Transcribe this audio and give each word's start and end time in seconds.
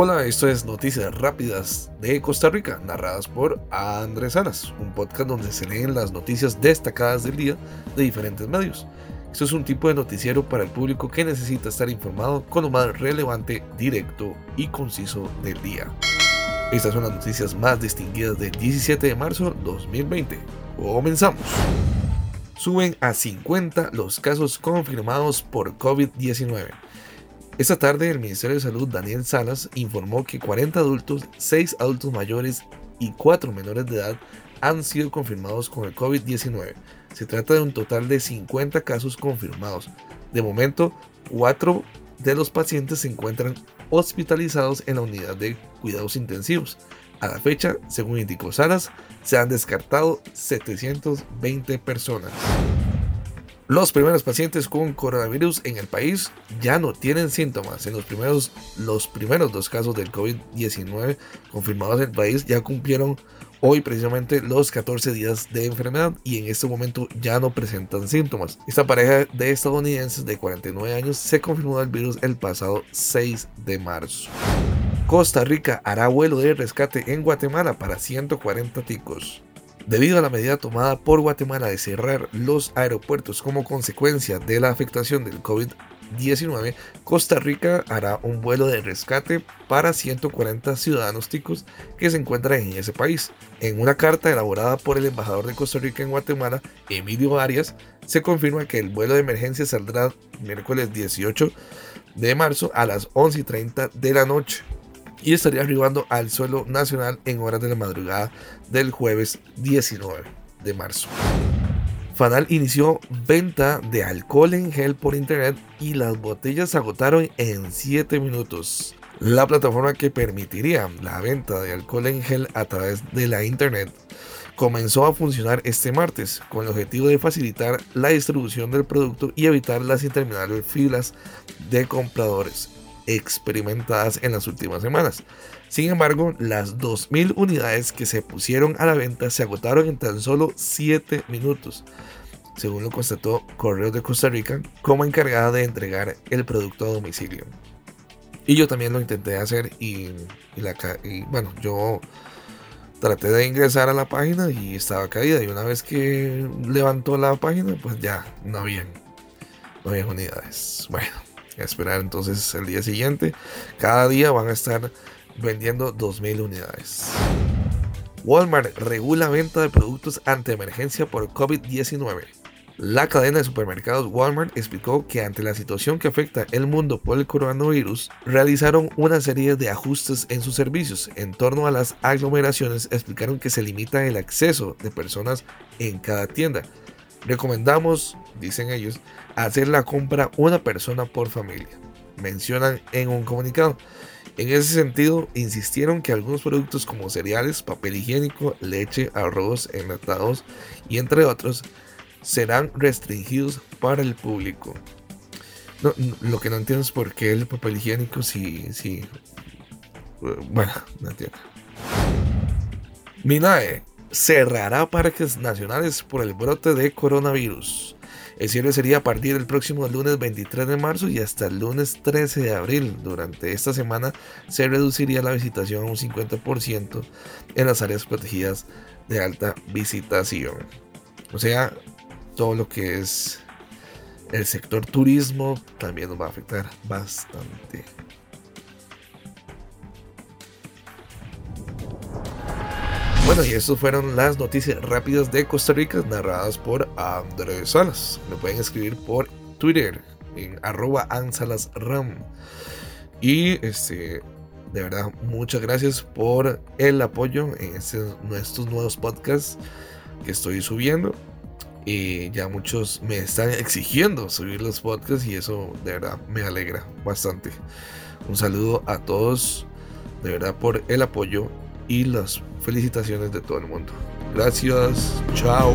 Hola, 0.00 0.26
esto 0.26 0.46
es 0.46 0.64
Noticias 0.64 1.12
Rápidas 1.12 1.90
de 2.00 2.22
Costa 2.22 2.50
Rica, 2.50 2.80
narradas 2.86 3.26
por 3.26 3.60
Andrés 3.72 4.34
Salas, 4.34 4.72
un 4.78 4.92
podcast 4.92 5.28
donde 5.28 5.50
se 5.50 5.66
leen 5.66 5.92
las 5.92 6.12
noticias 6.12 6.60
destacadas 6.60 7.24
del 7.24 7.34
día 7.34 7.56
de 7.96 8.04
diferentes 8.04 8.46
medios. 8.46 8.86
Esto 9.32 9.44
es 9.44 9.52
un 9.52 9.64
tipo 9.64 9.88
de 9.88 9.94
noticiero 9.94 10.48
para 10.48 10.62
el 10.62 10.70
público 10.70 11.10
que 11.10 11.24
necesita 11.24 11.68
estar 11.68 11.90
informado 11.90 12.44
con 12.44 12.62
lo 12.62 12.70
más 12.70 12.96
relevante, 12.96 13.64
directo 13.76 14.36
y 14.56 14.68
conciso 14.68 15.28
del 15.42 15.60
día. 15.62 15.88
Estas 16.70 16.94
son 16.94 17.02
las 17.02 17.14
noticias 17.14 17.56
más 17.56 17.80
distinguidas 17.80 18.38
del 18.38 18.52
17 18.52 19.04
de 19.04 19.16
marzo 19.16 19.52
2020. 19.64 20.38
Comenzamos. 20.76 21.42
Suben 22.56 22.96
a 23.00 23.14
50 23.14 23.90
los 23.92 24.20
casos 24.20 24.60
confirmados 24.60 25.42
por 25.42 25.76
COVID-19. 25.76 26.68
Esta 27.58 27.76
tarde 27.76 28.08
el 28.08 28.20
Ministerio 28.20 28.54
de 28.54 28.60
Salud 28.60 28.86
Daniel 28.86 29.24
Salas 29.24 29.68
informó 29.74 30.22
que 30.22 30.38
40 30.38 30.78
adultos, 30.78 31.24
6 31.38 31.74
adultos 31.80 32.12
mayores 32.12 32.62
y 33.00 33.10
4 33.10 33.50
menores 33.50 33.84
de 33.86 33.96
edad 33.96 34.16
han 34.60 34.84
sido 34.84 35.10
confirmados 35.10 35.68
con 35.68 35.84
el 35.84 35.92
COVID-19. 35.92 36.74
Se 37.12 37.26
trata 37.26 37.54
de 37.54 37.60
un 37.60 37.74
total 37.74 38.06
de 38.06 38.20
50 38.20 38.82
casos 38.82 39.16
confirmados. 39.16 39.90
De 40.32 40.40
momento, 40.40 40.92
4 41.30 41.82
de 42.18 42.34
los 42.36 42.48
pacientes 42.48 43.00
se 43.00 43.08
encuentran 43.08 43.56
hospitalizados 43.90 44.84
en 44.86 44.94
la 44.94 45.02
unidad 45.02 45.36
de 45.36 45.56
cuidados 45.80 46.14
intensivos. 46.14 46.78
A 47.18 47.26
la 47.26 47.40
fecha, 47.40 47.74
según 47.88 48.20
indicó 48.20 48.52
Salas, 48.52 48.92
se 49.24 49.36
han 49.36 49.48
descartado 49.48 50.22
720 50.32 51.76
personas. 51.80 52.30
Los 53.68 53.92
primeros 53.92 54.22
pacientes 54.22 54.66
con 54.66 54.94
coronavirus 54.94 55.60
en 55.64 55.76
el 55.76 55.86
país 55.86 56.32
ya 56.58 56.78
no 56.78 56.94
tienen 56.94 57.28
síntomas. 57.28 57.86
En 57.86 57.92
los 57.92 58.06
primeros, 58.06 58.50
los 58.78 59.06
primeros 59.06 59.52
dos 59.52 59.68
casos 59.68 59.94
del 59.94 60.10
COVID-19 60.10 61.18
confirmados 61.52 61.96
en 61.96 62.08
el 62.08 62.12
país 62.12 62.46
ya 62.46 62.62
cumplieron 62.62 63.18
hoy 63.60 63.82
precisamente 63.82 64.40
los 64.40 64.70
14 64.70 65.12
días 65.12 65.48
de 65.52 65.66
enfermedad 65.66 66.14
y 66.24 66.38
en 66.38 66.46
este 66.46 66.66
momento 66.66 67.08
ya 67.20 67.40
no 67.40 67.50
presentan 67.50 68.08
síntomas. 68.08 68.58
Esta 68.66 68.86
pareja 68.86 69.26
de 69.34 69.50
estadounidenses 69.50 70.24
de 70.24 70.38
49 70.38 70.94
años 70.94 71.18
se 71.18 71.42
confirmó 71.42 71.78
el 71.82 71.90
virus 71.90 72.16
el 72.22 72.36
pasado 72.36 72.84
6 72.92 73.48
de 73.66 73.78
marzo. 73.78 74.30
Costa 75.06 75.44
Rica 75.44 75.82
hará 75.84 76.08
vuelo 76.08 76.38
de 76.38 76.54
rescate 76.54 77.12
en 77.12 77.22
Guatemala 77.22 77.78
para 77.78 77.98
140 77.98 78.80
ticos. 78.80 79.42
Debido 79.88 80.18
a 80.18 80.20
la 80.20 80.28
medida 80.28 80.58
tomada 80.58 80.98
por 80.98 81.22
Guatemala 81.22 81.68
de 81.68 81.78
cerrar 81.78 82.28
los 82.32 82.72
aeropuertos 82.74 83.40
como 83.40 83.64
consecuencia 83.64 84.38
de 84.38 84.60
la 84.60 84.68
afectación 84.68 85.24
del 85.24 85.42
COVID-19, 85.42 86.74
Costa 87.04 87.38
Rica 87.40 87.86
hará 87.88 88.20
un 88.22 88.42
vuelo 88.42 88.66
de 88.66 88.82
rescate 88.82 89.42
para 89.66 89.94
140 89.94 90.76
ciudadanos 90.76 91.30
ticos 91.30 91.64
que 91.96 92.10
se 92.10 92.18
encuentran 92.18 92.60
en 92.60 92.74
ese 92.74 92.92
país. 92.92 93.32
En 93.60 93.80
una 93.80 93.96
carta 93.96 94.30
elaborada 94.30 94.76
por 94.76 94.98
el 94.98 95.06
embajador 95.06 95.46
de 95.46 95.54
Costa 95.54 95.78
Rica 95.78 96.02
en 96.02 96.10
Guatemala, 96.10 96.60
Emilio 96.90 97.40
Arias, 97.40 97.74
se 98.04 98.20
confirma 98.20 98.66
que 98.66 98.80
el 98.80 98.90
vuelo 98.90 99.14
de 99.14 99.20
emergencia 99.20 99.64
saldrá 99.64 100.12
miércoles 100.42 100.92
18 100.92 101.50
de 102.14 102.34
marzo 102.34 102.70
a 102.74 102.84
las 102.84 103.08
11:30 103.14 103.90
de 103.94 104.12
la 104.12 104.26
noche 104.26 104.64
y 105.22 105.32
estaría 105.32 105.62
arribando 105.62 106.06
al 106.08 106.30
suelo 106.30 106.64
nacional 106.66 107.18
en 107.24 107.40
horas 107.40 107.60
de 107.60 107.68
la 107.68 107.74
madrugada 107.74 108.30
del 108.70 108.90
jueves 108.90 109.38
19 109.56 110.24
de 110.64 110.74
marzo. 110.74 111.08
Fanal 112.14 112.46
inició 112.48 112.98
venta 113.26 113.80
de 113.92 114.02
alcohol 114.02 114.54
en 114.54 114.72
gel 114.72 114.96
por 114.96 115.14
internet 115.14 115.56
y 115.78 115.94
las 115.94 116.20
botellas 116.20 116.70
se 116.70 116.78
agotaron 116.78 117.30
en 117.36 117.70
7 117.70 118.18
minutos. 118.18 118.96
La 119.20 119.46
plataforma 119.46 119.94
que 119.94 120.10
permitiría 120.10 120.90
la 121.00 121.20
venta 121.20 121.60
de 121.60 121.72
alcohol 121.72 122.06
en 122.06 122.22
gel 122.22 122.48
a 122.54 122.64
través 122.64 123.02
de 123.12 123.28
la 123.28 123.44
internet 123.44 123.92
comenzó 124.56 125.06
a 125.06 125.14
funcionar 125.14 125.60
este 125.64 125.92
martes 125.92 126.42
con 126.48 126.64
el 126.64 126.70
objetivo 126.70 127.06
de 127.06 127.20
facilitar 127.20 127.80
la 127.94 128.08
distribución 128.08 128.72
del 128.72 128.84
producto 128.84 129.32
y 129.36 129.46
evitar 129.46 129.80
las 129.82 130.02
interminables 130.02 130.66
filas 130.66 131.14
de 131.70 131.86
compradores 131.86 132.68
experimentadas 133.08 134.20
en 134.22 134.32
las 134.32 134.46
últimas 134.46 134.82
semanas. 134.82 135.24
Sin 135.68 135.90
embargo, 135.90 136.34
las 136.38 136.78
2.000 136.78 137.32
unidades 137.36 137.92
que 137.92 138.06
se 138.06 138.22
pusieron 138.22 138.76
a 138.78 138.86
la 138.86 138.94
venta 138.94 139.30
se 139.30 139.42
agotaron 139.42 139.88
en 139.88 139.98
tan 139.98 140.20
solo 140.20 140.52
7 140.54 141.24
minutos, 141.28 141.84
según 142.56 142.84
lo 142.84 142.90
constató 142.90 143.44
Correos 143.56 143.92
de 143.92 144.02
Costa 144.02 144.28
Rica 144.28 144.60
como 144.82 145.04
encargada 145.04 145.50
de 145.52 145.64
entregar 145.64 146.16
el 146.30 146.44
producto 146.44 146.84
a 146.84 146.92
domicilio. 146.92 147.44
Y 148.46 148.56
yo 148.56 148.66
también 148.66 148.94
lo 148.94 149.00
intenté 149.00 149.36
hacer 149.36 149.72
y, 149.78 150.10
bueno, 151.28 151.52
yo 151.60 152.00
traté 152.98 153.28
de 153.28 153.46
ingresar 153.46 153.90
a 153.90 153.92
la 153.92 154.08
página 154.08 154.50
y 154.50 154.74
estaba 154.74 155.08
caída. 155.08 155.42
Y 155.42 155.48
una 155.48 155.64
vez 155.64 155.82
que 155.82 156.48
levantó 156.66 157.18
la 157.18 157.36
página, 157.36 157.76
pues 157.82 158.00
ya 158.00 158.24
no 158.44 158.58
había, 158.60 158.86
no 159.84 159.90
había 159.90 160.06
unidades. 160.06 160.86
Bueno, 160.88 161.08
esperar 161.64 162.00
entonces 162.00 162.54
el 162.54 162.66
día 162.66 162.82
siguiente. 162.82 163.34
Cada 163.78 164.08
día 164.08 164.30
van 164.30 164.48
a 164.48 164.52
estar 164.52 164.90
vendiendo 165.36 165.94
2.000 165.94 166.40
unidades. 166.40 167.12
Walmart 168.24 168.76
regula 168.76 169.28
venta 169.28 169.60
de 169.60 169.70
productos 169.70 170.20
ante 170.24 170.52
emergencia 170.52 171.06
por 171.06 171.28
COVID-19. 171.28 172.24
La 172.78 173.08
cadena 173.08 173.38
de 173.38 173.44
supermercados 173.44 174.06
Walmart 174.06 174.56
explicó 174.56 175.04
que 175.08 175.24
ante 175.24 175.42
la 175.42 175.54
situación 175.54 175.98
que 175.98 176.06
afecta 176.06 176.46
el 176.52 176.68
mundo 176.68 177.00
por 177.00 177.18
el 177.18 177.26
coronavirus, 177.26 178.08
realizaron 178.24 178.90
una 178.96 179.20
serie 179.20 179.56
de 179.56 179.68
ajustes 179.68 180.26
en 180.28 180.42
sus 180.42 180.54
servicios. 180.54 181.10
En 181.16 181.34
torno 181.34 181.66
a 181.66 181.72
las 181.72 181.96
aglomeraciones, 182.02 182.86
explicaron 182.92 183.40
que 183.40 183.50
se 183.50 183.62
limita 183.62 184.06
el 184.06 184.16
acceso 184.16 184.76
de 184.80 184.92
personas 184.92 185.44
en 185.80 185.98
cada 185.98 186.28
tienda. 186.28 186.62
Recomendamos, 187.26 188.16
dicen 188.40 188.70
ellos, 188.70 189.00
hacer 189.36 189.68
la 189.68 189.82
compra 189.82 190.30
una 190.36 190.62
persona 190.62 191.04
por 191.04 191.28
familia, 191.28 191.68
mencionan 192.16 192.80
en 192.92 193.08
un 193.08 193.24
comunicado. 193.24 193.76
En 194.36 194.48
ese 194.48 194.74
sentido, 194.74 195.28
insistieron 195.34 196.00
que 196.00 196.12
algunos 196.12 196.42
productos 196.42 196.86
como 196.86 197.10
cereales, 197.10 197.62
papel 197.62 197.96
higiénico, 197.96 198.56
leche, 198.60 199.10
arroz, 199.14 199.68
enlatados 199.72 200.44
y 200.88 200.98
entre 200.98 201.24
otros 201.24 201.64
serán 202.22 202.70
restringidos 202.74 203.60
para 203.80 204.02
el 204.02 204.14
público. 204.14 204.74
lo 206.20 206.40
que 206.40 206.50
no 206.50 206.56
entiendo 206.56 206.82
es 206.82 206.92
por 206.92 207.14
qué 207.14 207.32
el 207.32 207.46
papel 207.46 207.76
higiénico 207.76 208.22
si, 208.22 208.72
si 208.72 209.04
bueno, 210.20 210.72
no 211.00 211.10
entiendo. 211.10 211.38
Minae 213.24 213.82
cerrará 214.10 214.90
parques 214.90 215.36
nacionales 215.36 216.02
por 216.02 216.22
el 216.22 216.34
brote 216.34 216.74
de 216.74 216.92
coronavirus. 216.92 217.96
El 218.38 218.48
cierre 218.48 218.72
sería 218.72 218.98
a 218.98 219.02
partir 219.02 219.34
del 219.34 219.46
próximo 219.46 219.88
lunes 219.88 220.18
23 220.18 220.68
de 220.68 220.76
marzo 220.76 221.08
y 221.08 221.18
hasta 221.18 221.46
el 221.46 221.58
lunes 221.58 222.00
13 222.02 222.40
de 222.40 222.54
abril. 222.54 222.96
Durante 223.02 223.52
esta 223.52 223.72
semana 223.72 224.12
se 224.48 224.68
reduciría 224.68 225.22
la 225.22 225.32
visitación 225.32 225.84
a 225.84 225.90
un 225.90 225.96
50% 225.96 227.02
en 227.56 227.66
las 227.66 227.82
áreas 227.82 228.06
protegidas 228.06 228.66
de 229.08 229.22
alta 229.22 229.54
visitación. 229.72 230.58
O 231.32 231.38
sea, 231.38 231.72
todo 232.36 232.54
lo 232.54 232.68
que 232.68 233.00
es 233.00 233.40
el 234.30 234.46
sector 234.46 234.86
turismo 234.86 235.60
también 235.78 236.08
nos 236.10 236.20
va 236.20 236.26
a 236.26 236.30
afectar 236.30 236.70
bastante. 236.84 237.84
Bueno, 243.38 243.52
y 243.52 243.54
estas 243.54 243.78
fueron 243.78 244.16
las 244.16 244.36
noticias 244.36 244.82
rápidas 244.82 245.30
de 245.30 245.46
Costa 245.46 245.72
Rica 245.72 246.02
narradas 246.10 246.58
por 246.58 246.88
Andrés 246.96 247.70
Salas. 247.70 248.18
Me 248.28 248.34
pueden 248.34 248.58
escribir 248.58 248.96
por 248.96 249.28
Twitter 249.58 250.02
en 250.34 250.58
arroba 250.62 251.06
ansalasram. 251.08 252.16
Y 253.20 253.64
este, 253.64 254.22
de 254.72 254.82
verdad, 254.82 255.12
muchas 255.22 255.60
gracias 255.60 256.02
por 256.02 256.60
el 256.78 257.00
apoyo 257.00 257.54
en 257.60 257.76
este, 257.76 258.00
estos 258.32 258.66
nuevos 258.66 258.96
podcasts 258.96 259.56
que 260.24 260.32
estoy 260.32 260.60
subiendo. 260.60 261.14
Y 261.84 262.32
ya 262.32 262.48
muchos 262.48 263.00
me 263.06 263.18
están 263.18 263.50
exigiendo 263.50 264.30
subir 264.30 264.60
los 264.60 264.80
podcasts 264.80 265.24
y 265.24 265.36
eso 265.36 265.72
de 265.84 265.92
verdad 265.92 266.18
me 266.26 266.42
alegra 266.42 266.84
bastante. 267.04 267.50
Un 268.28 268.36
saludo 268.36 268.82
a 268.86 268.98
todos, 268.98 269.64
de 270.24 270.32
verdad, 270.32 270.56
por 270.56 270.82
el 270.88 271.02
apoyo 271.02 271.48
y 271.88 272.04
las 272.04 272.42
felicitaciones 272.60 273.32
de 273.32 273.40
todo 273.40 273.58
el 273.58 273.66
mundo. 273.66 273.92
Gracias, 274.34 275.22
chao. 275.34 275.74